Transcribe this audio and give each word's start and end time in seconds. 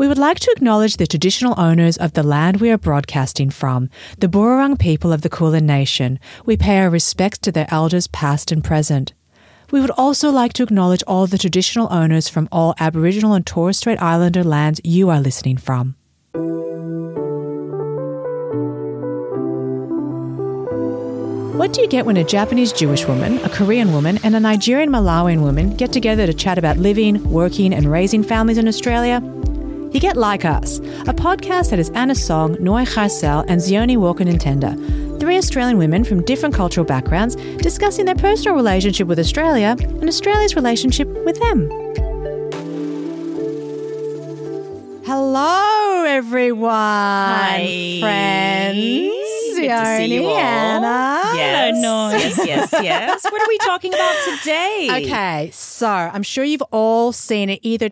We 0.00 0.08
would 0.08 0.16
like 0.16 0.40
to 0.40 0.52
acknowledge 0.56 0.96
the 0.96 1.06
traditional 1.06 1.52
owners 1.60 1.98
of 1.98 2.14
the 2.14 2.22
land 2.22 2.58
we 2.58 2.70
are 2.70 2.78
broadcasting 2.78 3.50
from, 3.50 3.90
the 4.16 4.28
Boon 4.28 4.44
Wurrung 4.44 4.78
people 4.78 5.12
of 5.12 5.20
the 5.20 5.28
Kulin 5.28 5.66
Nation. 5.66 6.18
We 6.46 6.56
pay 6.56 6.78
our 6.78 6.88
respects 6.88 7.36
to 7.40 7.52
their 7.52 7.66
elders 7.68 8.06
past 8.06 8.50
and 8.50 8.64
present. 8.64 9.12
We 9.70 9.82
would 9.82 9.90
also 9.90 10.30
like 10.30 10.54
to 10.54 10.62
acknowledge 10.62 11.02
all 11.06 11.26
the 11.26 11.36
traditional 11.36 11.92
owners 11.92 12.30
from 12.30 12.48
all 12.50 12.74
Aboriginal 12.80 13.34
and 13.34 13.44
Torres 13.44 13.76
Strait 13.76 14.00
Islander 14.00 14.42
lands 14.42 14.80
you 14.84 15.10
are 15.10 15.20
listening 15.20 15.58
from. 15.58 15.96
What 21.58 21.74
do 21.74 21.82
you 21.82 21.88
get 21.88 22.06
when 22.06 22.16
a 22.16 22.24
Japanese 22.24 22.72
Jewish 22.72 23.06
woman, 23.06 23.36
a 23.40 23.50
Korean 23.50 23.92
woman, 23.92 24.18
and 24.24 24.34
a 24.34 24.40
Nigerian 24.40 24.88
Malawian 24.88 25.42
woman 25.42 25.76
get 25.76 25.92
together 25.92 26.26
to 26.26 26.32
chat 26.32 26.56
about 26.56 26.78
living, 26.78 27.22
working, 27.30 27.74
and 27.74 27.92
raising 27.92 28.22
families 28.22 28.56
in 28.56 28.66
Australia? 28.66 29.20
You 29.92 29.98
get 29.98 30.16
Like 30.16 30.44
Us, 30.44 30.78
a 30.78 31.12
podcast 31.12 31.70
that 31.70 31.80
is 31.80 31.90
Anna 31.90 32.14
Song, 32.14 32.56
Noi 32.60 32.84
Charsel, 32.84 33.44
and 33.48 33.60
Zioni 33.60 33.96
Walker 33.96 34.22
Nthenda, 34.22 35.18
three 35.18 35.36
Australian 35.36 35.78
women 35.78 36.04
from 36.04 36.22
different 36.24 36.54
cultural 36.54 36.86
backgrounds 36.86 37.34
discussing 37.56 38.04
their 38.04 38.14
personal 38.14 38.54
relationship 38.54 39.08
with 39.08 39.18
Australia 39.18 39.76
and 39.80 40.08
Australia's 40.08 40.54
relationship 40.54 41.08
with 41.24 41.40
them. 41.40 41.68
Hello, 45.04 46.04
everyone. 46.04 46.70
Hi. 46.70 47.98
friends. 48.00 48.76
Good 48.76 49.68
to 49.68 49.96
see 49.96 50.14
you 50.14 50.22
Zioni, 50.22 50.24
all. 50.24 50.38
Anna. 50.38 51.36
Yes. 51.36 52.38
yes, 52.38 52.46
yes, 52.46 52.72
yes. 52.72 53.24
What 53.24 53.42
are 53.42 53.48
we 53.48 53.58
talking 53.58 53.92
about 53.92 54.14
today? 54.38 54.88
Okay, 55.02 55.50
so 55.52 55.88
I'm 55.88 56.22
sure 56.22 56.44
you've 56.44 56.62
all 56.70 57.12
seen 57.12 57.50
it 57.50 57.58
either 57.62 57.90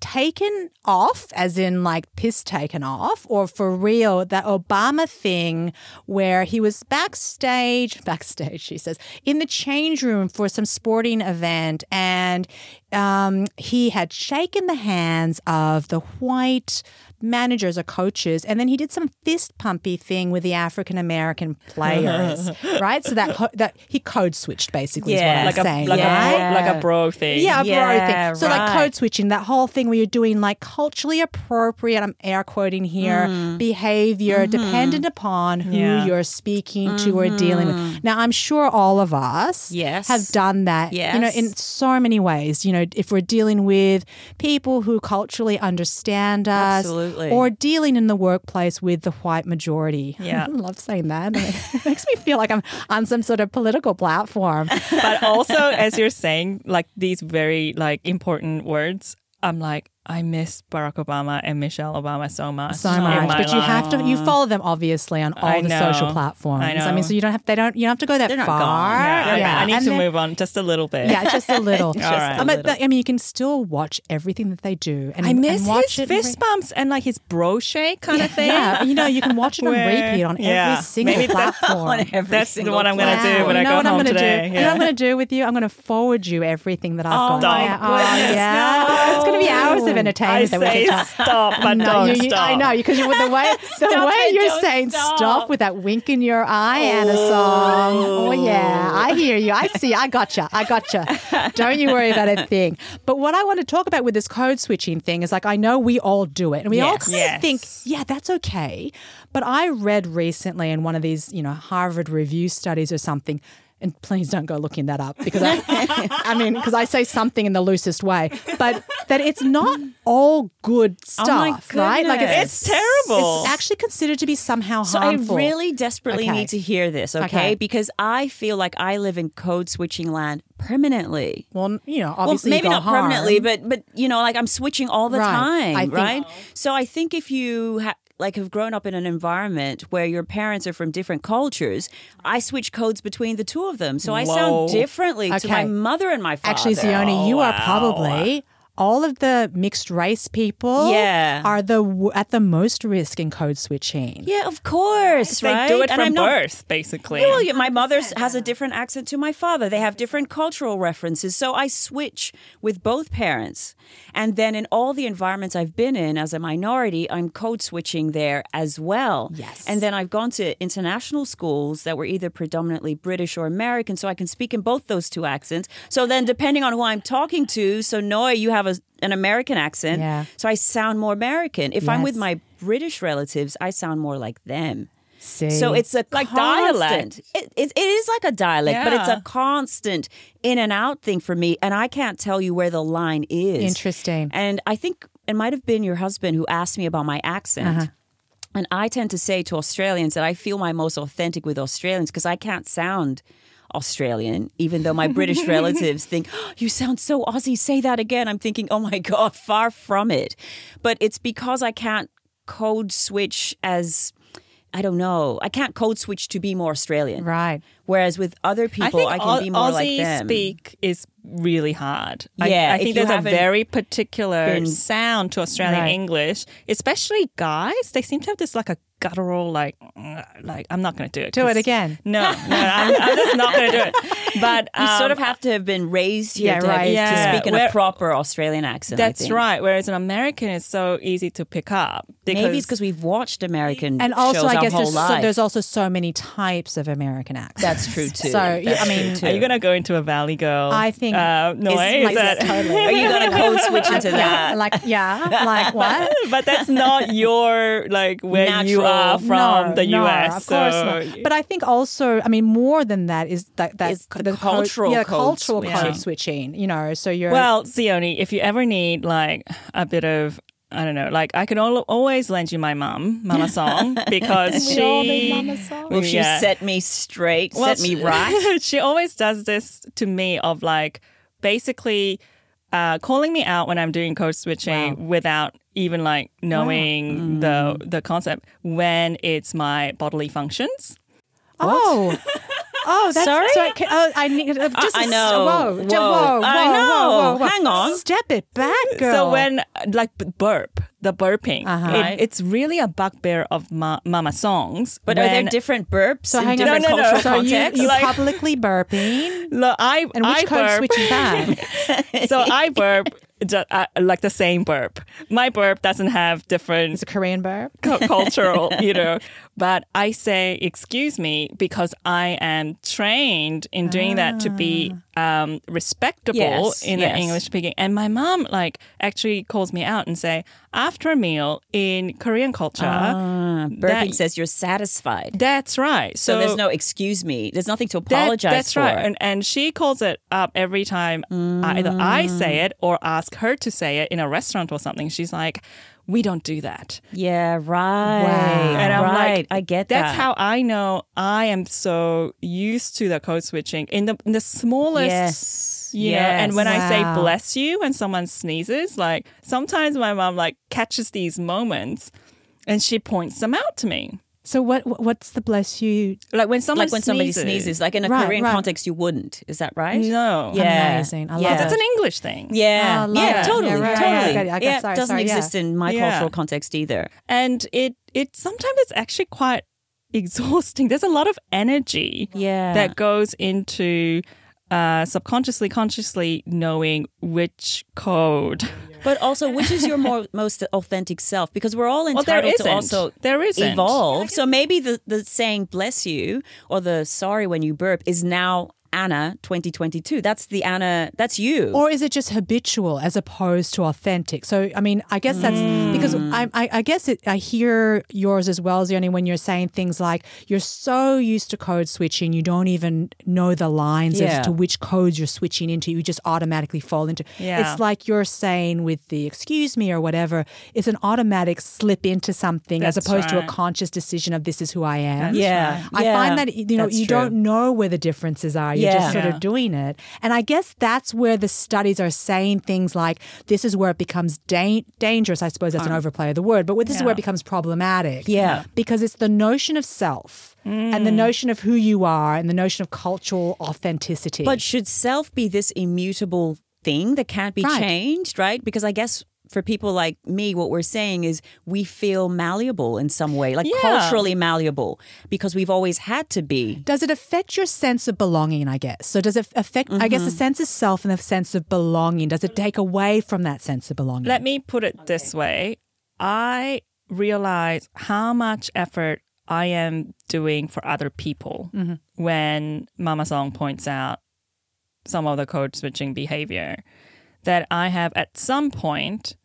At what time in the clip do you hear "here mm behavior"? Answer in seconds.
32.84-34.46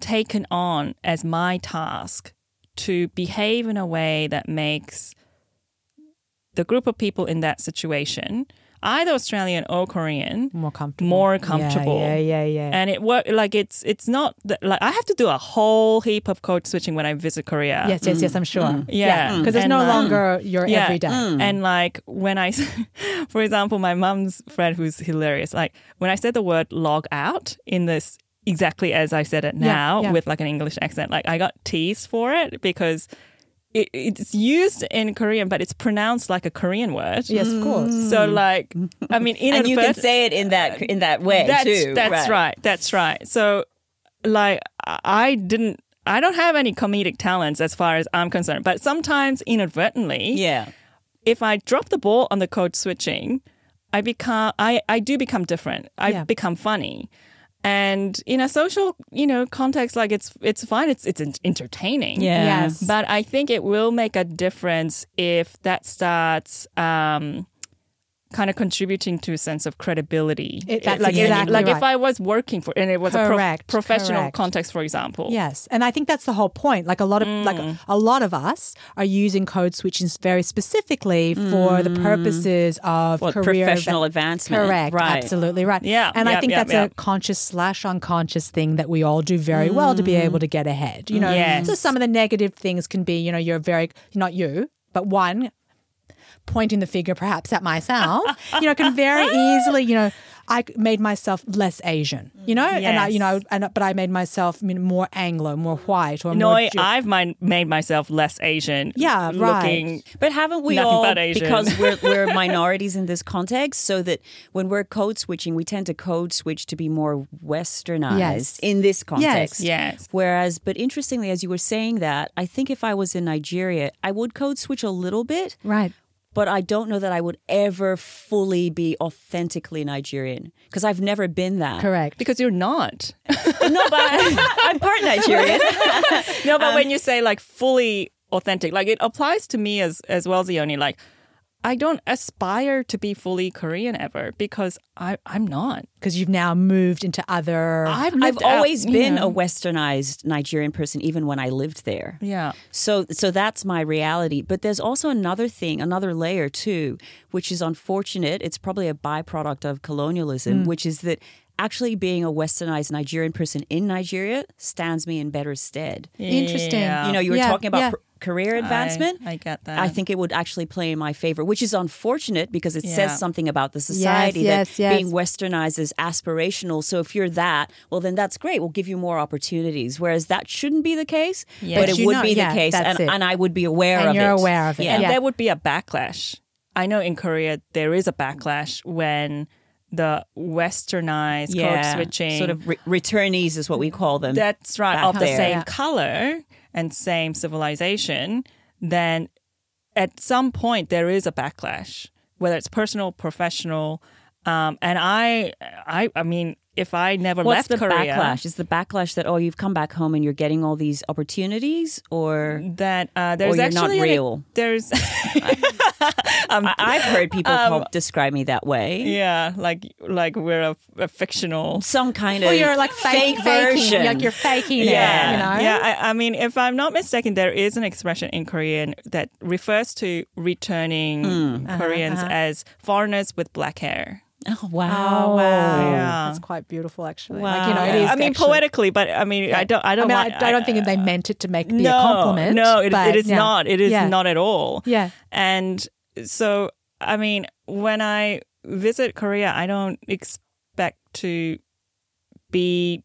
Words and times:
taken 0.00 0.46
on 0.50 0.94
as 1.02 1.24
my 1.24 1.58
task 1.58 2.32
to 2.76 3.08
behave 3.08 3.66
in 3.68 3.76
a 3.76 3.86
way 3.86 4.26
that 4.28 4.48
makes 4.48 5.14
the 6.54 6.64
group 6.64 6.86
of 6.86 6.98
people 6.98 7.26
in 7.26 7.40
that 7.40 7.60
situation, 7.60 8.46
either 8.82 9.12
Australian 9.12 9.64
or 9.68 9.86
Korean, 9.86 10.50
more 10.52 10.70
comfortable. 10.70 11.08
more 11.08 11.38
comfortable. 11.38 12.00
Yeah, 12.00 12.16
yeah, 12.16 12.44
yeah. 12.44 12.44
yeah. 12.44 12.70
and 12.72 12.90
it 12.90 13.02
worked 13.02 13.30
like 13.30 13.54
it's 13.54 13.82
it's 13.84 14.08
not 14.08 14.34
that, 14.44 14.62
like 14.62 14.80
I 14.82 14.90
have 14.90 15.04
to 15.06 15.14
do 15.14 15.28
a 15.28 15.38
whole 15.38 16.00
heap 16.00 16.28
of 16.28 16.42
code 16.42 16.66
switching 16.66 16.94
when 16.94 17.06
I 17.06 17.14
visit 17.14 17.46
Korea. 17.46 17.84
yes, 17.88 18.06
yes, 18.06 18.20
yes. 18.22 18.34
I'm 18.34 18.42
mm. 18.42 18.46
sure. 18.46 18.62
Mm. 18.62 18.86
Yeah. 18.88 19.38
because 19.38 19.54
it's 19.54 19.64
And, 19.64 19.70
no 19.70 19.80
uh, 19.80 19.86
longer 19.86 20.40
your 20.42 20.66
Yeah. 20.66 20.84
everyday. 20.84 21.08
Mm. 21.08 21.40
And 21.40 21.62
like 21.62 22.00
when 22.06 22.38
I, 22.38 22.52
for 23.28 23.42
example, 23.42 23.78
my 23.78 23.94
mom's 23.94 24.42
friend 24.48 24.76
who's 24.76 24.98
hilarious. 24.98 25.54
Like 25.54 25.72
when 25.98 26.10
I 26.10 26.14
said 26.14 26.34
the 26.34 26.42
word 26.42 26.72
log 26.72 27.06
out 27.12 27.56
in 27.66 27.86
this 27.86 28.18
exactly 28.46 28.92
as 28.92 29.12
I 29.12 29.22
said 29.24 29.44
it 29.44 29.54
now 29.54 30.02
yeah. 30.02 30.12
with 30.12 30.26
like 30.26 30.40
an 30.40 30.46
English 30.46 30.78
accent, 30.80 31.10
like 31.10 31.26
I 31.28 31.38
got 31.38 31.52
teased 31.64 32.08
for 32.08 32.32
it 32.32 32.60
because 32.60 33.08
it, 33.74 33.90
it's 33.92 34.34
used 34.34 34.84
in 34.90 35.14
Korean, 35.14 35.48
but 35.48 35.60
it's 35.60 35.72
pronounced 35.72 36.30
like 36.30 36.46
a 36.46 36.50
Korean 36.50 36.94
word. 36.94 37.28
Yes, 37.28 37.48
of 37.48 37.62
course. 37.62 37.92
Mm. 37.92 38.10
So 38.10 38.24
like, 38.24 38.74
I 39.10 39.18
mean, 39.18 39.36
and 39.36 39.68
you 39.68 39.76
can 39.76 39.94
say 39.94 40.24
it 40.24 40.32
in 40.32 40.48
that 40.48 40.80
in 40.80 41.00
that 41.00 41.22
way 41.22 41.46
that's, 41.46 41.64
too. 41.64 41.94
That's 41.94 42.28
right. 42.28 42.54
That's 42.62 42.92
right. 42.92 43.26
So, 43.28 43.64
like, 44.24 44.60
I 44.86 45.00
I 45.04 45.34
didn't. 45.34 45.80
I 46.06 46.20
don't 46.20 46.34
have 46.34 46.54
any 46.54 46.72
comedic 46.72 47.16
talents 47.18 47.60
as 47.60 47.74
far 47.74 47.96
as 47.96 48.06
I'm 48.14 48.30
concerned, 48.30 48.62
but 48.64 48.80
sometimes 48.80 49.42
inadvertently, 49.42 50.34
Yeah. 50.34 50.70
if 51.24 51.42
I 51.42 51.56
drop 51.56 51.88
the 51.88 51.98
ball 51.98 52.28
on 52.30 52.38
the 52.38 52.46
code 52.46 52.76
switching, 52.76 53.40
I 53.92 54.02
become 54.02 54.52
I, 54.58 54.80
I 54.88 55.00
do 55.00 55.18
become 55.18 55.44
different. 55.44 55.88
I 55.98 56.10
Yeah. 56.10 56.24
become 56.24 56.54
funny. 56.54 57.10
And 57.64 58.20
in 58.26 58.40
a 58.40 58.48
social, 58.48 58.96
you 59.10 59.26
know, 59.26 59.44
context 59.46 59.96
like 59.96 60.12
it's 60.12 60.32
it's 60.40 60.64
fine. 60.64 60.88
It's 60.88 61.04
it's 61.04 61.20
entertaining. 61.44 62.20
Yeah. 62.22 62.44
Yes. 62.62 62.82
But 62.82 63.08
I 63.08 63.22
think 63.22 63.50
it 63.50 63.64
will 63.64 63.90
make 63.90 64.14
a 64.14 64.24
difference 64.24 65.04
if 65.16 65.60
that 65.62 65.84
starts 65.84 66.68
um, 66.76 67.46
kind 68.32 68.50
of 68.50 68.56
contributing 68.56 69.18
to 69.20 69.32
a 69.32 69.38
sense 69.38 69.66
of 69.66 69.78
credibility. 69.78 70.60
It- 70.66 70.82
that's 70.84 71.00
like 71.02 71.16
exactly 71.16 71.52
like 71.52 71.66
if 71.68 71.74
right. 71.74 71.92
I 71.92 71.96
was 71.96 72.18
working 72.20 72.60
for 72.60 72.74
and 72.76 72.90
it 72.90 73.00
was 73.00 73.14
a 73.14 73.18
prof- 73.18 73.28
Correct, 73.28 73.66
professional 73.68 74.22
correct. 74.22 74.36
context, 74.36 74.72
for 74.72 74.82
example. 74.82 75.28
Yes, 75.30 75.68
and 75.70 75.84
I 75.84 75.90
think 75.92 76.08
that's 76.08 76.24
the 76.24 76.32
whole 76.32 76.48
point. 76.48 76.86
Like 76.86 77.00
a 77.00 77.04
lot 77.04 77.22
of 77.22 77.28
like 77.28 77.56
Mm. 77.56 77.78
a 77.88 77.96
lot 77.96 78.22
of 78.22 78.34
us 78.34 78.74
are 78.96 79.04
using 79.04 79.46
code 79.46 79.74
switching 79.74 80.08
very 80.20 80.42
specifically 80.42 81.34
for 81.34 81.82
the 81.82 81.90
purposes 81.90 82.78
of 82.84 83.20
Well, 83.20 83.32
career 83.32 83.66
professional 83.66 84.02
adva- 84.02 84.06
advancement. 84.06 84.66
Correct, 84.66 84.94
Right. 84.94 85.22
absolutely 85.22 85.64
right. 85.64 85.82
Yeah, 85.82 86.10
and 86.14 86.28
I 86.28 86.40
think 86.40 86.50
yeah, 86.50 86.58
that's 86.64 86.72
yeah. 86.72 86.84
a 86.84 86.88
conscious 86.90 87.38
slash 87.38 87.84
unconscious 87.84 88.50
thing 88.50 88.76
that 88.76 88.88
we 88.88 89.02
all 89.02 89.22
do 89.22 89.38
very 89.38 89.70
well 89.70 89.94
to 89.94 90.02
be 90.02 90.14
able 90.16 90.38
to 90.40 90.46
get 90.46 90.66
ahead. 90.66 91.10
You 91.10 91.20
know, 91.20 91.32
Yes. 91.32 91.66
so 91.66 91.74
some 91.74 91.96
of 91.96 92.00
the 92.00 92.08
negative 92.08 92.54
things 92.54 92.86
can 92.86 93.04
be, 93.04 93.18
you 93.18 93.30
know, 93.32 93.38
you're 93.38 93.58
very 93.60 93.90
not 94.14 94.34
you, 94.34 94.68
but 94.92 95.06
one 95.06 95.50
pointing 96.46 96.78
the 96.80 96.86
finger 96.86 97.14
perhaps 97.14 97.52
at 97.52 97.62
myself, 97.62 98.24
you 98.54 98.62
know, 98.62 98.74
can 98.74 98.94
very 98.94 99.24
easily, 99.56 99.82
you 99.82 99.94
know, 99.94 100.10
I 100.48 100.62
made 100.76 101.00
myself 101.00 101.42
less 101.48 101.80
Asian, 101.82 102.30
you 102.46 102.54
know, 102.54 102.64
and 102.68 102.96
I, 103.00 103.08
you 103.08 103.18
know, 103.18 103.40
and 103.50 103.68
but 103.74 103.82
I 103.82 103.94
made 103.94 104.10
myself 104.10 104.62
you 104.62 104.76
more 104.76 105.08
Anglo, 105.12 105.56
more 105.56 105.76
white, 105.78 106.24
or 106.24 106.36
No, 106.36 106.50
more. 106.50 106.54
I- 106.58 106.68
Jew- 106.68 106.78
I've 106.78 107.04
my, 107.04 107.34
made 107.40 107.66
myself 107.66 108.10
less 108.10 108.38
Asian. 108.40 108.92
Yeah, 108.94 109.32
right. 109.34 110.04
But 110.20 110.30
haven't 110.30 110.62
we 110.62 110.76
Nothing 110.76 110.88
all 110.88 111.02
but 111.02 111.18
Asian. 111.18 111.42
because 111.42 111.76
we're 111.80 111.98
we're 112.02 112.26
minorities 112.32 112.94
in 112.94 113.06
this 113.06 113.24
context, 113.24 113.80
so 113.86 114.02
that 114.02 114.20
when 114.52 114.68
we're 114.68 114.84
code 114.84 115.18
switching, 115.18 115.56
we 115.56 115.64
tend 115.64 115.86
to 115.86 115.94
code 115.94 116.32
switch 116.32 116.66
to 116.66 116.76
be 116.76 116.88
more 116.88 117.26
westernized 117.44 118.18
Yes. 118.20 118.60
in 118.62 118.82
this 118.82 119.02
context. 119.02 119.58
Yes. 119.58 120.06
Whereas, 120.12 120.60
but 120.60 120.76
interestingly, 120.76 121.28
as 121.30 121.42
you 121.42 121.48
were 121.48 121.58
saying 121.58 121.96
that, 121.96 122.30
I 122.36 122.46
think 122.46 122.70
if 122.70 122.84
I 122.84 122.94
was 122.94 123.16
in 123.16 123.24
Nigeria, 123.24 123.90
I 124.04 124.12
would 124.12 124.34
code 124.34 124.58
switch 124.58 124.84
a 124.84 124.90
little 124.90 125.24
bit, 125.24 125.56
right. 125.64 125.92
But 126.36 126.48
I 126.48 126.60
don't 126.60 126.88
know 126.90 126.98
that 126.98 127.12
I 127.12 127.20
would 127.20 127.38
ever 127.48 127.96
fully 127.96 128.68
be 128.68 128.94
authentically 129.00 129.82
Nigerian 129.84 130.52
because 130.68 130.84
I've 130.84 131.00
never 131.00 131.26
been 131.28 131.58
that. 131.60 131.80
Correct. 131.80 132.18
because 132.18 132.38
you're 132.38 132.50
not. 132.50 133.12
No, 133.76 133.82
but 133.90 133.98
I, 133.98 134.54
I'm 134.68 134.78
part 134.78 135.00
Nigerian. 135.02 135.60
No, 136.44 136.58
but 136.58 136.68
Um, 136.68 136.74
when 136.74 136.88
you 136.90 136.98
say 136.98 137.20
like 137.20 137.40
fully 137.40 138.12
authentic, 138.30 138.72
like 138.72 138.86
it 138.86 138.98
applies 139.00 139.46
to 139.48 139.58
me 139.58 139.80
as 139.80 140.00
as 140.08 140.28
well, 140.28 140.44
Zioni. 140.44 140.76
Like 140.78 140.98
I 141.64 141.74
don't 141.74 142.00
aspire 142.06 142.84
to 142.84 142.96
be 142.98 143.12
fully 143.12 143.50
Korean 143.50 143.96
ever 143.96 144.32
because 144.38 144.78
I 144.96 145.18
I'm 145.26 145.46
not. 145.46 145.84
Because 145.98 146.16
you've 146.18 146.28
now 146.28 146.54
moved 146.54 147.02
into 147.02 147.24
other. 147.28 147.86
I've 147.88 148.14
I've 148.14 148.20
lived 148.20 148.42
out, 148.44 148.56
always 148.56 148.86
been 148.86 149.16
know. 149.16 149.28
a 149.28 149.32
westernized 149.32 150.24
Nigerian 150.24 150.70
person, 150.70 151.00
even 151.00 151.26
when 151.26 151.38
I 151.40 151.48
lived 151.48 151.84
there. 151.84 152.18
yeah. 152.20 152.52
So 152.70 153.04
so 153.10 153.30
that's 153.32 153.64
my 153.64 153.80
reality. 153.80 154.42
But 154.42 154.62
there's 154.62 154.78
also 154.78 155.08
another 155.10 155.48
thing, 155.48 155.80
another 155.80 156.14
layer 156.14 156.48
too, 156.48 156.98
which 157.32 157.50
is 157.50 157.60
unfortunate. 157.60 158.42
It's 158.42 158.58
probably 158.58 158.86
a 158.88 158.94
byproduct 158.94 159.64
of 159.64 159.82
colonialism, 159.82 160.62
Mm. 160.62 160.66
which 160.66 160.86
is 160.86 161.00
that 161.00 161.20
actually 161.58 161.94
being 161.96 162.22
a 162.22 162.30
westernized 162.30 162.92
Nigerian 162.92 163.32
person 163.32 163.62
in 163.70 163.86
Nigeria 163.86 164.44
stands 164.58 165.06
me 165.06 165.18
in 165.18 165.30
better 165.30 165.54
stead. 165.54 166.08
Interesting. 166.18 166.80
Yeah. 166.80 167.06
You 167.06 167.12
know, 167.14 167.18
you 167.20 167.30
were 167.32 167.38
Yeah, 167.38 167.48
talking 167.48 167.68
about 167.68 167.78
yeah. 167.80 167.92
Pr- 168.20 168.24
career 168.30 168.56
advancement. 168.56 169.20
I, 169.24 169.32
I 169.32 169.36
get 169.36 169.64
that. 169.64 169.78
I 169.78 169.88
think 169.88 170.10
it 170.10 170.18
would 170.18 170.32
actually 170.32 170.66
play 170.66 170.90
in 170.92 170.98
my 170.98 171.12
favor, 171.12 171.44
which 171.44 171.62
is 171.62 171.72
unfortunate 171.74 172.50
because 172.52 172.76
it 172.76 172.84
Yeah. 172.84 172.94
says 172.96 173.18
something 173.18 173.48
about 173.48 173.72
the 173.72 173.80
society 173.80 174.40
yes, 174.40 174.68
that 174.76 174.78
yes. 174.82 174.96
being 174.96 175.12
westernized 175.12 175.78
is 175.78 175.92
aspirational. 175.98 176.82
So 176.82 177.00
if 177.00 177.14
you're 177.14 177.30
that, 177.30 177.70
well, 177.90 178.00
then 178.00 178.14
that's 178.14 178.36
great. 178.38 178.60
We'll 178.60 178.68
give 178.70 178.88
you 178.88 178.96
more 178.96 179.18
opportunities. 179.18 179.98
Whereas 180.00 180.26
that 180.26 180.48
shouldn't 180.48 180.84
be 180.84 180.94
the 180.94 181.04
case, 181.04 181.44
Yeah. 181.60 181.80
but 181.80 181.88
But 181.90 181.98
it 181.98 182.06
would 182.06 182.12
know- 182.14 182.22
be 182.22 182.32
yeah, 182.32 182.48
the 182.50 182.54
case, 182.54 182.74
and, 182.74 183.00
and 183.00 183.22
I 183.24 183.34
would 183.34 183.54
be 183.54 183.64
aware 183.64 183.98
And 184.00 184.08
of 184.10 184.14
you're 184.16 184.30
it. 184.30 184.40
aware 184.40 184.68
of 184.68 184.80
it. 184.80 184.84
Yeah. 184.84 184.94
and 184.94 185.02
Yeah. 185.02 185.10
there 185.10 185.20
would 185.20 185.36
be 185.36 185.48
a 185.48 185.56
backlash. 185.56 186.40
I 186.74 186.86
know 186.86 187.00
in 187.00 187.16
Korea 187.16 187.60
there 187.72 187.94
is 187.94 188.06
a 188.06 188.12
backlash 188.12 188.84
when 188.84 189.48
the 189.92 190.24
westernized 190.36 191.58
code 191.58 191.84
switching 191.94 192.38
sort 192.38 192.50
of 192.50 192.66
re- 192.66 192.76
returnees 192.86 193.56
is 193.56 193.68
what 193.70 193.78
we 193.78 193.90
call 193.90 194.18
them. 194.18 194.34
that's 194.34 194.78
right 194.78 194.94
back 194.94 195.04
of 195.04 195.14
the 195.20 195.26
same 195.26 195.58
Yeah. 195.58 195.64
color 195.64 196.40
and 196.74 196.92
same 196.92 197.34
civilization 197.34 198.44
then 198.80 199.28
at 199.94 200.20
some 200.20 200.52
point 200.52 200.88
there 200.90 201.08
is 201.08 201.26
a 201.26 201.32
backlash 201.32 202.08
whether 202.38 202.56
it's 202.56 202.68
personal 202.68 203.12
professional 203.12 204.02
um, 204.44 204.76
and 204.82 204.98
i 204.98 205.52
i 205.86 206.08
i 206.14 206.22
mean 206.22 206.56
if 206.76 206.94
i 206.94 207.16
never 207.16 207.42
What's 207.42 207.56
left 207.56 207.68
the 207.68 207.78
korea 207.78 208.14
backlash? 208.14 208.44
Is 208.44 208.54
the 208.56 208.64
backlash 208.64 209.14
that 209.14 209.26
oh 209.26 209.36
you've 209.36 209.56
come 209.56 209.74
back 209.74 209.92
home 209.92 210.14
and 210.14 210.22
you're 210.24 210.32
getting 210.32 210.64
all 210.64 210.76
these 210.76 211.02
opportunities, 211.08 212.02
or 212.10 212.62
that 212.76 213.10
uh, 213.16 213.36
there's 213.36 213.56
you're 213.56 213.70
not 213.70 213.84
actually 213.84 213.98
an- 213.98 214.02
real. 214.02 214.42
there's 214.54 214.90
I- 214.92 216.74
I've 216.78 217.02
heard 217.02 217.30
people 217.30 217.52
Um, 217.52 217.68
call, 217.70 217.84
describe 217.90 218.32
me 218.32 218.44
that 218.44 218.66
way. 218.66 219.02
yeah 219.02 219.52
like 219.56 219.84
like 220.00 220.36
we're 220.36 220.62
a, 220.62 220.76
a 220.98 221.08
fictional 221.08 221.80
Some 221.80 222.12
kind 222.12 222.42
of 222.44 222.48
Well, 222.48 222.54
you're 222.58 222.76
like 222.76 222.92
fake, 222.92 223.36
fake 223.36 223.44
faking, 223.44 223.74
version. 223.80 224.04
like 224.04 224.20
you're 224.22 224.30
faking 224.30 224.82
yeah, 224.82 225.28
it. 225.28 225.32
You 225.32 225.38
know. 225.38 225.60
yeah. 225.62 225.96
I, 226.00 226.10
I 226.10 226.12
mean, 226.12 226.34
if 226.34 226.56
I'm 226.58 226.76
not 226.76 226.92
mistaken, 226.92 227.34
there 227.34 227.50
is 227.52 227.76
an 227.76 227.84
expression 227.84 228.28
in 228.30 228.44
Korean 228.46 228.94
that 229.04 229.30
refers 229.40 229.94
to 229.94 230.24
returning 230.36 231.24
Uh-huh, 231.66 231.78
Koreans 231.78 232.20
as 232.22 232.64
foreigners 232.78 233.32
with 233.36 233.52
black 233.52 233.78
hair. 233.78 234.22
Oh 234.48 234.58
Oh 234.62 234.68
wow! 234.68 235.32
Oh, 235.32 235.36
wow, 235.36 235.90
Yeah. 235.92 236.26
that's 236.28 236.38
quite 236.38 236.68
beautiful, 236.68 237.06
actually. 237.06 237.40
Wow. 237.40 237.56
Like 237.58 237.68
you 237.68 237.74
know, 237.74 237.84
it 237.84 237.94
is. 238.04 238.10
I 238.10 238.14
mean, 238.16 238.30
actually- 238.30 238.46
poetically, 238.46 238.90
but 238.90 239.10
I 239.10 239.24
mean, 239.24 239.54
I 239.54 239.64
don't. 239.64 239.84
I 239.84 239.92
I 239.92 239.94
don't. 239.96 240.08
mean, 240.08 240.16
want- 240.16 240.42
I, 240.42 240.48
I 240.48 240.52
don't 240.52 240.64
think 240.64 240.76
that 240.78 240.84
they 240.86 240.96
meant 240.96 241.30
it 241.30 241.40
to 241.40 241.48
make 241.48 241.68
be 241.68 241.86
a 241.86 241.90
compliment. 241.90 242.54
No, 242.54 242.80
it, 242.80 242.90
but, 242.92 243.08
it 243.08 243.16
is 243.16 243.28
yeah. 243.28 243.36
not. 243.36 243.66
It 243.66 243.80
is 243.80 243.90
Yeah. 243.90 244.08
not 244.08 244.26
at 244.26 244.36
all. 244.36 244.82
Yeah. 244.84 245.10
And 245.32 245.86
so, 246.24 246.70
I 247.00 247.16
mean, 247.16 247.46
when 247.66 248.00
I 248.00 248.42
visit 248.64 249.14
Korea, 249.14 249.52
I 249.54 249.66
don't 249.66 249.98
expect 250.06 250.98
to 251.14 251.58
be 252.50 253.02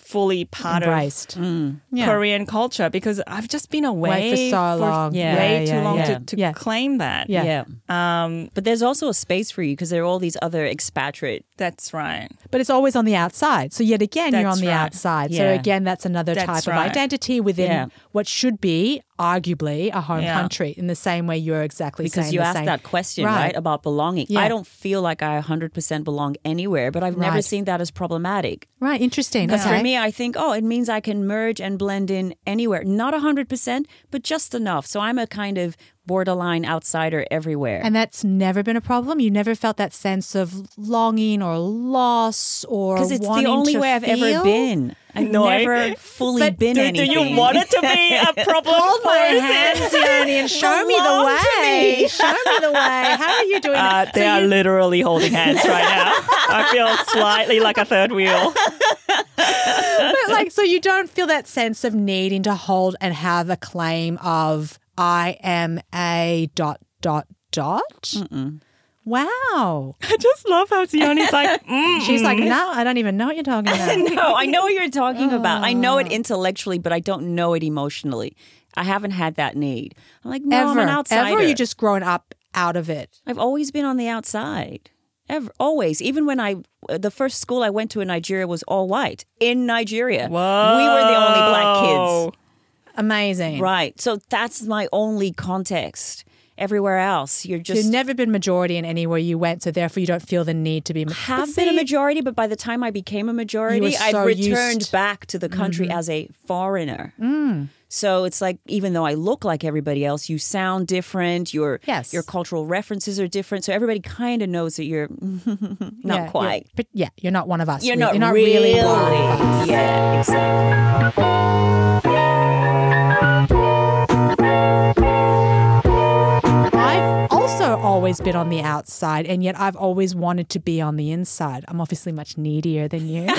fully 0.00 0.44
part 0.46 0.82
Embraced. 0.82 1.38
Mm. 1.38 1.80
Yeah. 1.90 2.06
Korean 2.06 2.46
culture 2.46 2.88
because 2.90 3.20
I've 3.26 3.48
just 3.48 3.70
been 3.70 3.84
away 3.84 4.10
Away 4.30 4.50
for 4.50 4.56
so 4.56 4.76
long. 4.76 5.14
Yeah, 5.14 5.36
way 5.36 5.64
yeah, 5.66 5.72
too 5.78 5.84
long 5.84 5.96
yeah. 5.98 6.04
to, 6.18 6.24
to 6.24 6.36
Yeah. 6.38 6.52
claim 6.52 6.98
that. 6.98 7.28
Yeah. 7.28 7.64
Yeah. 7.88 8.24
Um, 8.24 8.50
But 8.54 8.64
there's 8.64 8.82
also 8.82 9.08
a 9.08 9.14
space 9.14 9.50
for 9.50 9.62
you 9.62 9.74
because 9.76 9.90
there 9.90 10.02
are 10.02 10.06
all 10.06 10.18
these 10.18 10.36
other 10.42 10.66
expatriate. 10.66 11.44
That's 11.62 11.94
right. 11.94 12.28
But 12.50 12.60
it's 12.60 12.70
always 12.70 12.96
on 12.96 13.04
the 13.04 13.14
outside. 13.14 13.72
So 13.72 13.84
yet 13.84 14.02
again, 14.02 14.32
you're 14.34 14.48
on 14.48 14.58
the 14.58 14.66
right. 14.66 14.74
outside. 14.74 15.32
So 15.32 15.48
again, 15.48 15.84
that's 15.84 16.04
another 16.04 16.34
That's 16.34 16.64
type 16.64 16.66
of 16.66 16.78
identity 16.90 17.40
within 17.40 17.70
Yeah. 17.70 17.86
what 18.10 18.26
should 18.26 18.60
be 18.60 19.00
arguably 19.18 19.90
a 19.94 20.00
home 20.00 20.22
Yeah. 20.22 20.34
country. 20.40 20.74
In 20.76 20.88
the 20.88 20.96
same 20.96 21.28
way, 21.28 21.38
you're 21.38 21.62
exactly 21.62 22.04
Because 22.06 22.32
you 22.34 22.40
asked 22.40 22.56
same. 22.56 22.64
that 22.66 22.82
question, 22.82 23.24
Right. 23.24 23.36
right, 23.36 23.56
about 23.56 23.84
belonging. 23.84 24.26
Yeah. 24.28 24.40
I 24.40 24.48
don't 24.48 24.66
feel 24.66 25.00
like 25.00 25.22
I 25.22 25.36
100% 25.36 26.02
belong 26.04 26.34
anywhere, 26.44 26.90
but 26.90 27.04
I've 27.04 27.16
never 27.16 27.40
seen 27.40 27.64
that 27.66 27.80
as 27.80 27.92
problematic. 27.92 28.66
Right. 28.80 29.00
Interesting. 29.00 29.46
Because 29.46 29.64
okay. 29.64 29.76
for 29.78 29.82
me, 29.84 29.96
I 29.96 30.10
think, 30.10 30.34
oh, 30.36 30.52
it 30.52 30.64
means 30.64 30.88
I 30.88 30.98
can 31.00 31.24
merge 31.26 31.60
and 31.60 31.78
blend 31.78 32.10
in 32.10 32.34
anywhere. 32.44 32.82
Not 32.82 33.14
100%, 33.14 33.86
but 34.10 34.24
just 34.24 34.54
enough. 34.54 34.86
So 34.86 34.98
I'm 34.98 35.18
a 35.18 35.28
kind 35.28 35.56
of 35.58 35.76
borderline 36.06 36.64
outsider 36.64 37.24
everywhere. 37.30 37.80
And 37.82 37.94
that's 37.94 38.24
never 38.24 38.62
been 38.62 38.76
a 38.76 38.80
problem. 38.80 39.20
You 39.20 39.30
never 39.30 39.54
felt 39.54 39.76
that 39.76 39.92
sense 39.92 40.34
of 40.34 40.52
longing 40.76 41.42
or 41.42 41.58
loss 41.58 42.64
or 42.68 42.96
Because 42.96 43.10
it's 43.12 43.26
the 43.26 43.44
only 43.46 43.76
way 43.76 43.92
I've 43.92 44.02
feel? 44.04 44.24
ever 44.34 44.42
been. 44.44 44.96
I've 45.14 45.30
No, 45.30 45.46
I- 45.46 45.58
never 45.64 45.94
fully 45.98 46.40
But 46.40 46.58
been 46.58 46.74
Do, 46.74 46.90
do 46.90 47.04
you 47.04 47.36
want 47.36 47.56
it 47.58 47.70
to 47.70 47.80
be 47.82 48.14
a 48.16 48.44
problem? 48.44 48.74
Hold 48.78 49.00
my 49.04 49.16
hands, 49.16 49.92
Yoni, 49.92 50.32
and 50.38 50.50
show 50.50 50.84
me 50.86 50.94
the 50.94 51.24
way. 51.26 51.96
me. 52.02 52.08
Show 52.08 52.32
me 52.32 52.56
the 52.62 52.72
way. 52.72 53.16
How 53.18 53.36
are 53.36 53.44
you 53.44 53.60
doing? 53.60 53.76
Uh, 53.76 54.04
that? 54.06 54.14
they 54.14 54.26
are 54.26 54.40
literally 54.40 55.02
holding 55.02 55.32
hands 55.32 55.60
right 55.64 55.84
now. 55.84 56.12
I 56.48 56.68
feel 56.72 56.96
slightly 57.12 57.60
like 57.60 57.78
a 57.78 57.84
third 57.84 58.12
wheel. 58.12 58.52
But 59.36 60.28
like, 60.28 60.50
so 60.50 60.62
you 60.62 60.80
don't 60.80 61.08
feel 61.10 61.26
that 61.26 61.46
sense 61.46 61.84
of 61.84 61.94
needing 61.94 62.42
to 62.44 62.54
hold 62.54 62.96
and 63.00 63.14
have 63.14 63.50
a 63.50 63.56
claim 63.56 64.18
of 64.22 64.78
I 64.98 65.38
am 65.42 65.80
a 65.94 66.50
dot 66.54 66.80
dot 67.00 67.26
dot. 67.50 68.14
Wow. 69.04 69.96
I 70.02 70.16
just 70.16 70.48
love 70.48 70.70
how 70.70 70.84
Zioni's 70.84 71.32
like, 71.32 71.64
mm. 71.66 72.00
She's 72.02 72.22
like, 72.22 72.38
no, 72.38 72.70
I 72.72 72.84
don't 72.84 72.98
even 72.98 73.16
know 73.16 73.26
what 73.26 73.34
you're 73.34 73.42
talking 73.44 73.72
about. 73.72 73.98
no, 74.14 74.34
I 74.36 74.46
know 74.46 74.62
what 74.62 74.72
you're 74.74 74.90
talking 74.90 75.32
about. 75.32 75.64
I 75.64 75.72
know 75.72 75.98
it 75.98 76.06
Ah. 76.08 76.14
intellectually, 76.14 76.78
but 76.78 76.92
I 76.92 77.00
don't 77.00 77.34
know 77.34 77.54
it 77.54 77.62
emotionally. 77.64 78.36
I 78.74 78.84
haven't 78.84 79.10
had 79.10 79.34
that 79.34 79.56
need. 79.56 79.94
I'm 80.24 80.30
like, 80.30 80.42
no, 80.42 80.56
I'm 80.56 80.68
ever, 80.70 80.80
an 80.80 80.88
outsider. 80.88 81.32
ever, 81.32 81.42
you 81.46 81.54
just 81.54 81.76
grown 81.76 82.02
up 82.02 82.34
out 82.54 82.76
of 82.76 82.88
it. 82.88 83.20
I've 83.26 83.38
always 83.38 83.70
been 83.70 83.84
on 83.84 83.96
the 83.96 84.08
outside. 84.08 84.90
Ever, 85.28 85.50
always. 85.58 86.00
Even 86.00 86.24
when 86.26 86.38
I, 86.40 86.56
the 86.88 87.10
first 87.10 87.40
school 87.40 87.62
I 87.62 87.70
went 87.70 87.90
to 87.92 88.00
in 88.00 88.08
Nigeria 88.08 88.46
was 88.46 88.62
all 88.64 88.88
white 88.88 89.24
in 89.40 89.66
Nigeria. 89.66 90.28
Whoa. 90.28 90.76
We 90.76 90.84
were 90.84 91.00
the 91.00 91.16
only 91.16 91.40
black 91.50 91.80
kids. 92.30 92.38
Amazing. 92.96 93.60
Right. 93.60 93.98
So 94.00 94.18
that's 94.28 94.62
my 94.62 94.88
only 94.92 95.32
context. 95.32 96.24
Everywhere 96.58 96.98
else, 96.98 97.46
you're 97.46 97.58
just 97.58 97.82
You've 97.84 97.90
never 97.92 98.12
been 98.14 98.30
majority 98.30 98.76
in 98.76 98.84
anywhere 98.84 99.18
you 99.18 99.38
went, 99.38 99.62
so 99.62 99.70
therefore 99.70 100.00
you 100.02 100.06
don't 100.06 100.22
feel 100.22 100.44
the 100.44 100.52
need 100.54 100.84
to 100.84 100.92
be. 100.94 101.06
have 101.10 101.48
But 101.48 101.56
been 101.56 101.68
a 101.70 101.72
majority, 101.72 102.20
but 102.20 102.36
by 102.36 102.46
the 102.46 102.54
time 102.56 102.84
I 102.84 102.90
became 102.90 103.30
a 103.30 103.32
majority, 103.32 103.96
I'd 103.96 104.14
returned 104.14 104.38
used- 104.38 104.88
Mm-hmm. 104.88 104.92
back 104.92 105.26
to 105.26 105.38
the 105.38 105.48
country 105.48 105.90
as 105.90 106.10
a 106.10 106.28
foreigner. 106.46 107.14
So 107.88 108.24
it's 108.24 108.40
like 108.40 108.58
even 108.68 108.92
though 108.92 109.04
I 109.06 109.14
look 109.14 109.44
like 109.44 109.64
everybody 109.64 110.04
else, 110.04 110.28
you 110.28 110.38
sound 110.38 110.86
different. 110.86 111.52
Your 111.54 111.80
Yes. 111.86 112.12
your 112.12 112.22
cultural 112.22 112.66
references 112.66 113.18
are 113.18 113.26
different. 113.28 113.64
So 113.64 113.72
everybody 113.72 114.00
kind 114.00 114.40
of 114.42 114.48
knows 114.50 114.76
that 114.76 114.84
you're 114.84 115.08
not 115.20 115.96
yeah, 116.04 116.28
quite. 116.28 116.64
You're, 116.66 116.72
but 116.76 116.86
yeah, 116.92 117.08
you're 117.16 117.32
not 117.32 117.48
one 117.48 117.60
of 117.62 117.68
us. 117.70 117.82
You're 117.84 117.96
really. 117.96 118.00
not, 118.00 118.12
you're 118.14 118.20
not 118.20 118.34
really. 118.34 118.52
really, 118.74 118.74
one 118.84 119.12
of 119.12 119.40
us. 119.62 119.68
Yeah, 119.68 120.18
exactly. 120.20 121.81
Always 128.02 128.20
been 128.20 128.34
on 128.34 128.48
the 128.48 128.60
outside, 128.60 129.26
and 129.26 129.44
yet 129.44 129.58
I've 129.60 129.76
always 129.76 130.12
wanted 130.12 130.48
to 130.50 130.58
be 130.58 130.80
on 130.80 130.96
the 130.96 131.12
inside. 131.12 131.64
I'm 131.68 131.80
obviously 131.80 132.10
much 132.10 132.36
needier 132.36 132.88
than 132.88 133.08
you. 133.08 133.28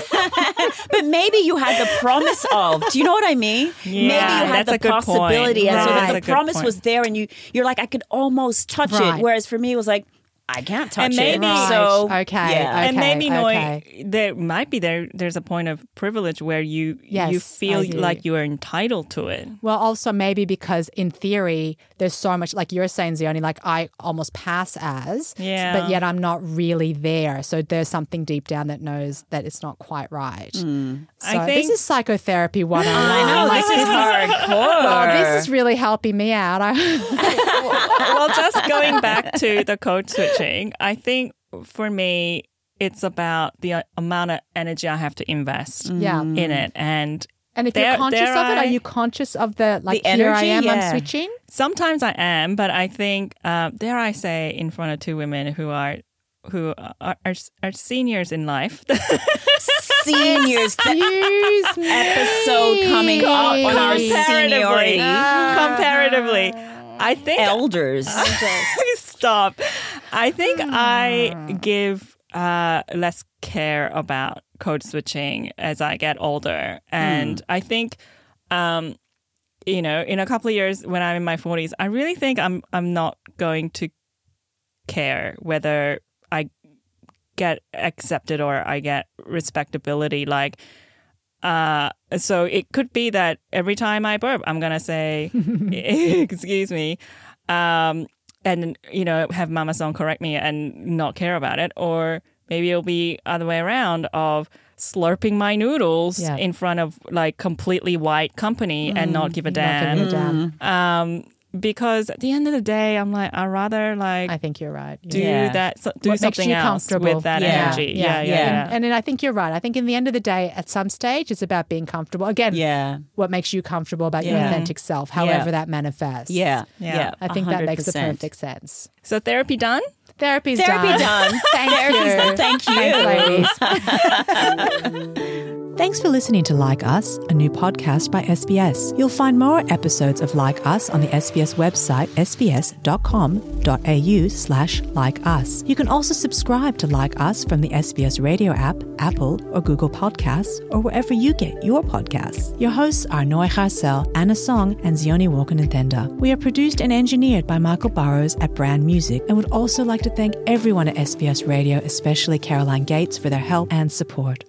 But 0.90 1.06
maybe 1.06 1.38
you 1.38 1.58
had 1.58 1.80
the 1.82 1.90
promise 2.00 2.46
of. 2.54 2.84
Do 2.92 2.98
you 2.98 3.04
know 3.06 3.12
what 3.12 3.30
I 3.30 3.36
mean? 3.36 3.74
maybe 3.86 3.98
you 3.98 4.08
Yeah, 4.12 4.46
had 4.46 4.66
that's 4.66 4.70
the 4.70 4.76
a 4.76 4.78
good 4.80 4.92
point. 5.04 5.06
possibility, 5.06 5.68
and 5.70 5.82
so 5.84 5.90
Right. 5.90 5.96
that 5.96 6.14
That's 6.14 6.18
a 6.18 6.22
the 6.28 6.32
promise 6.34 6.54
point. 6.56 6.66
was 6.66 6.80
there, 6.82 7.04
and 7.04 7.18
you 7.18 7.28
you're 7.54 7.66
like, 7.66 7.80
I 7.80 7.86
could 7.86 8.04
almost 8.10 8.70
touch 8.70 8.92
Right. 8.94 9.20
it. 9.20 9.22
Whereas 9.22 9.46
for 9.46 9.58
me, 9.60 9.72
it 9.74 9.76
was 9.76 9.88
like, 9.88 10.06
I 10.50 10.62
can't 10.62 10.92
touch 10.92 11.06
And 11.06 11.16
maybe- 11.16 11.46
it. 11.48 11.68
So 11.70 12.08
Right. 12.10 12.28
Okay, 12.28 12.52
yeah. 12.52 12.70
okay. 12.80 12.88
and 12.90 12.98
maybe 12.98 13.30
knowing 13.30 13.58
okay. 13.58 14.04
there 14.06 14.36
might 14.36 14.70
be 14.70 14.78
there 14.80 15.08
there's 15.14 15.38
a 15.38 15.42
point 15.42 15.70
of 15.70 15.82
privilege 15.96 16.42
where 16.42 16.60
you 16.62 17.00
Yes, 17.04 17.32
you 17.32 17.40
feel 17.40 17.84
like 17.98 18.26
you 18.26 18.36
are 18.36 18.44
entitled 18.44 19.10
to 19.12 19.28
it. 19.30 19.48
Well, 19.62 19.78
also 19.78 20.12
maybe 20.12 20.44
because 20.46 20.90
in 20.98 21.12
theory, 21.12 21.78
there's 21.98 22.14
so 22.14 22.38
much, 22.38 22.54
like 22.54 22.72
you're 22.74 22.90
saying, 22.90 23.14
Zioni, 23.14 23.42
like 23.42 23.60
I 23.64 23.90
almost 24.02 24.34
pass 24.34 24.78
as, 24.82 25.34
Yeah. 25.38 25.80
but 25.80 25.90
yet 25.90 26.04
I'm 26.04 26.18
not 26.18 26.44
really 26.44 26.92
there. 26.94 27.42
So 27.42 27.62
there's 27.62 27.88
something 27.88 28.26
deep 28.26 28.48
down 28.50 28.68
that 28.68 28.82
knows 28.82 29.24
that 29.30 29.46
it's 29.46 29.62
not 29.62 29.80
quite 29.80 30.12
right. 30.12 30.52
Hmm. 30.54 30.96
So 31.20 31.38
I 31.40 31.46
this 31.46 31.70
is 31.70 31.80
psychotherapy 31.80 32.64
101. 32.66 33.02
I 33.02 33.34
know 33.34 33.48
Like, 33.48 33.62
this 33.66 33.72
is 33.80 33.88
hardcore. 33.88 34.23
Well, 34.48 35.18
this 35.18 35.44
is 35.44 35.50
really 35.50 35.76
helping 35.76 36.18
me 36.18 36.32
out. 36.32 36.62
Well, 38.14 38.28
just 38.30 38.68
going 38.70 39.00
back 39.02 39.34
to 39.34 39.64
the 39.64 39.78
code 39.78 40.10
switching, 40.10 40.74
I 40.80 40.96
think 40.96 41.34
for 41.64 41.90
me, 41.90 42.44
it's 42.80 43.04
about 43.04 43.54
the 43.60 43.74
uh, 43.74 43.84
amount 43.98 44.32
of 44.32 44.40
energy 44.56 44.88
I 44.88 44.96
have 44.98 45.16
to 45.16 45.32
invest 45.32 45.90
yeah. 45.90 46.22
in 46.22 46.38
it. 46.52 46.72
And 46.76 47.26
And 47.56 47.68
if 47.68 47.76
you're 47.76 47.98
conscious 47.98 48.30
of 48.30 48.50
it, 48.50 48.58
are 48.58 48.66
you 48.66 48.80
conscious 48.80 49.36
of 49.36 49.56
the, 49.56 49.82
like, 49.84 50.04
The 50.04 50.10
here 50.10 50.32
I 50.32 50.46
energy? 50.46 50.50
am, 50.52 50.64
Yeah. 50.64 50.74
I'm 50.74 50.90
switching? 50.92 51.30
sometimes 51.50 52.04
I 52.04 52.14
am, 52.18 52.56
but 52.56 52.70
I 52.72 52.88
think, 52.88 53.36
uh, 53.44 53.72
dare 53.76 53.98
I 53.98 54.12
say, 54.12 54.50
in 54.50 54.70
front 54.72 54.92
of 54.92 55.00
two 55.00 55.18
women 55.18 55.54
who 55.54 55.70
are 55.70 55.98
who 56.52 56.74
are, 56.78 57.16
are, 57.26 57.34
are 57.64 57.72
seniors 57.72 58.32
in 58.34 58.46
life. 58.46 58.84
Seniors. 60.04 60.76
Episode 61.78 62.84
coming 62.88 63.24
up 63.24 63.56
on 63.56 63.78
our 63.78 63.98
seniority. 63.98 64.98
comparatively, 64.98 66.54
I 67.00 67.16
think 67.16 67.42
Elders. 67.42 68.08
Stop. 68.98 69.60
I 70.12 70.32
think 70.32 70.60
I 70.62 71.58
give 71.62 72.18
uh, 72.34 72.84
less 72.94 73.24
care 73.42 73.90
about 73.94 74.40
code 74.60 74.84
switching 74.84 75.52
as 75.58 75.82
I 75.82 75.98
get 75.98 76.18
older. 76.20 76.80
And 76.92 77.42
I 77.48 77.60
think, 77.60 77.98
um, 78.52 78.96
you 79.66 79.82
know, 79.82 80.02
in 80.02 80.20
a 80.20 80.26
couple 80.26 80.50
of 80.50 80.54
years 80.54 80.86
when 80.86 81.02
I'm 81.02 81.16
in 81.18 81.24
my 81.24 81.38
40s, 81.38 81.72
I 81.80 81.86
really 81.86 82.16
think 82.16 82.40
I'm, 82.40 82.64
I'm 82.74 82.94
not 82.94 83.18
going 83.38 83.70
to 83.72 83.90
care 84.88 85.36
whether 85.40 86.00
I 86.32 86.50
get 87.36 87.60
accepted 87.74 88.42
or 88.42 88.68
I 88.68 88.80
get 88.80 89.08
respectability. 89.26 90.26
Like, 90.26 90.58
uh, 91.42 91.90
so 92.18 92.46
it 92.46 92.72
could 92.72 92.94
be 92.94 93.10
that 93.10 93.40
every 93.52 93.76
time 93.76 94.06
I 94.06 94.18
burp, 94.18 94.42
I'm 94.48 94.60
gonna 94.60 94.80
say, 94.80 95.30
"Excuse 95.72 96.72
me," 96.72 96.98
um, 97.50 98.08
and 98.46 98.78
you 98.92 99.06
know, 99.06 99.28
have 99.32 99.50
Mama 99.50 99.74
Song 99.74 99.94
correct 99.94 100.22
me 100.22 100.36
and 100.36 100.74
not 100.98 101.16
care 101.16 101.36
about 101.36 101.60
it, 101.60 101.72
or 101.76 102.22
maybe 102.50 102.70
it'll 102.70 102.82
be 102.84 103.20
other 103.26 103.46
way 103.46 103.60
around 103.60 104.06
of 104.14 104.50
slurping 104.78 105.34
my 105.34 105.56
noodles 105.56 106.20
Yeah. 106.20 106.36
in 106.38 106.52
front 106.54 106.80
of 106.80 106.98
like 107.12 107.38
completely 107.38 107.96
white 107.96 108.36
company 108.36 108.92
and 108.96 109.14
not 109.14 109.32
give 109.32 109.46
a 109.46 109.52
damn. 109.52 109.98
giving 109.98 110.08
a 110.08 110.12
damn. 110.12 110.54
Um, 110.62 111.24
because 111.60 112.10
at 112.10 112.20
the 112.20 112.32
end 112.32 112.48
of 112.48 112.54
the 112.54 112.62
day, 112.62 112.98
I'm 112.98 113.12
like, 113.12 113.32
I'd 113.34 113.46
rather 113.48 113.96
like 113.96 114.30
I 114.32 114.38
think 114.38 114.60
you're 114.60 114.72
right. 114.72 115.00
do 115.08 115.20
Yeah. 115.20 115.52
that, 115.52 115.80
so, 115.80 115.92
do 116.02 116.10
what 116.10 116.14
makes 116.22 116.22
something 116.22 116.50
you 116.50 116.56
else 116.56 116.88
comfortable 116.88 117.16
with 117.16 117.24
that 117.26 117.42
Yeah. 117.42 117.48
energy. 117.74 117.94
Yeah, 117.96 118.22
Yeah, 118.22 118.22
yeah, 118.22 118.36
yeah. 118.36 118.64
And, 118.66 118.74
and 118.74 118.84
then 118.84 118.92
I 118.92 119.02
think 119.02 119.22
you're 119.22 119.34
right. 119.34 119.54
I 119.54 119.60
think 119.60 119.78
in 119.78 119.86
the 119.86 119.96
end 119.96 120.08
of 120.08 120.14
the 120.14 120.20
day, 120.20 120.52
at 120.56 120.68
some 120.70 120.90
stage, 120.90 121.30
it's 121.32 121.42
about 121.42 121.70
being 121.70 121.86
comfortable. 121.86 122.26
Again, 122.26 122.56
yeah. 122.56 122.98
what 123.16 123.30
makes 123.30 123.54
you 123.54 123.62
comfortable 123.62 124.08
about 124.08 124.26
your 124.26 124.38
authentic 124.38 124.80
self, 124.80 125.10
however 125.12 125.52
that 125.52 125.70
manifests. 125.70 126.32
Yeah. 126.32 126.66
Yeah. 126.80 126.96
Yeah. 126.96 127.12
I 127.22 127.28
think 127.28 127.48
that 127.48 127.66
makes 127.66 127.86
the 127.86 127.94
perfect 127.94 128.36
sense. 128.36 128.90
So 129.04 129.20
therapy 129.20 129.58
done. 129.58 129.82
Therapy's 130.20 130.60
Therapy 130.62 130.88
done. 131.00 131.32
Therapy 131.32 131.32
done. 131.32 131.42
Thank 131.52 131.72
Therapy's 131.72 132.12
you. 132.12 132.18
done. 132.18 132.38
Thank 132.38 132.68
you. 132.70 132.76
Thanks, 132.76 133.60
ladies. 134.94 135.54
Thanks 135.76 136.00
for 136.00 136.08
listening 136.08 136.44
to 136.44 136.54
Like 136.54 136.84
Us, 136.84 137.18
a 137.30 137.34
new 137.34 137.50
podcast 137.50 138.12
by 138.12 138.22
SBS. 138.22 138.96
You'll 138.96 139.10
find 139.10 139.40
more 139.40 139.64
episodes 139.74 140.22
of 140.22 140.36
Like 140.36 140.64
Us 140.68 140.88
on 140.92 141.02
the 141.02 141.08
SBS 141.08 141.56
website, 141.56 142.10
sbs.com.au 142.10 142.78
slash 144.28 144.82
like 144.84 145.26
us. 145.26 145.64
You 145.66 145.76
can 145.76 145.88
also 145.88 146.14
subscribe 146.14 146.78
to 146.78 146.86
Like 146.86 147.20
Us 147.20 147.44
from 147.44 147.62
the 147.62 147.70
SBS 147.70 148.22
radio 148.22 148.54
app, 148.54 148.76
Apple 149.00 149.42
or 149.52 149.62
Google 149.62 149.90
Podcasts, 149.90 150.62
or 150.70 150.80
wherever 150.80 151.12
you 151.12 151.34
get 151.34 151.64
your 151.64 151.82
podcasts. 151.82 152.56
Your 152.62 152.70
hosts 152.70 153.08
are 153.08 153.26
Noy 153.26 153.48
Harsel, 153.48 154.06
Anna 154.14 154.36
Song, 154.36 154.80
and 154.84 154.96
Zioni 154.96 155.28
Walker 155.28 155.56
Nthenda. 155.56 156.08
We 156.20 156.32
are 156.32 156.38
produced 156.38 156.82
and 156.82 156.94
engineered 156.94 157.48
by 157.48 157.58
Michael 157.58 157.90
Burrows 157.90 158.36
at 158.42 158.54
Brand 158.54 158.86
Music 158.86 159.24
and 159.28 159.36
would 159.38 159.52
also 159.52 159.84
like 159.84 160.04
to 160.04 160.12
thank 160.12 160.36
everyone 160.46 160.88
at 160.88 160.98
SBS 160.98 161.48
Radio, 161.48 161.80
especially 161.80 162.38
Caroline 162.38 162.84
Gates, 162.84 163.18
for 163.18 163.32
their 163.32 163.40
help 163.40 163.74
and 163.74 163.92
support. 163.92 164.44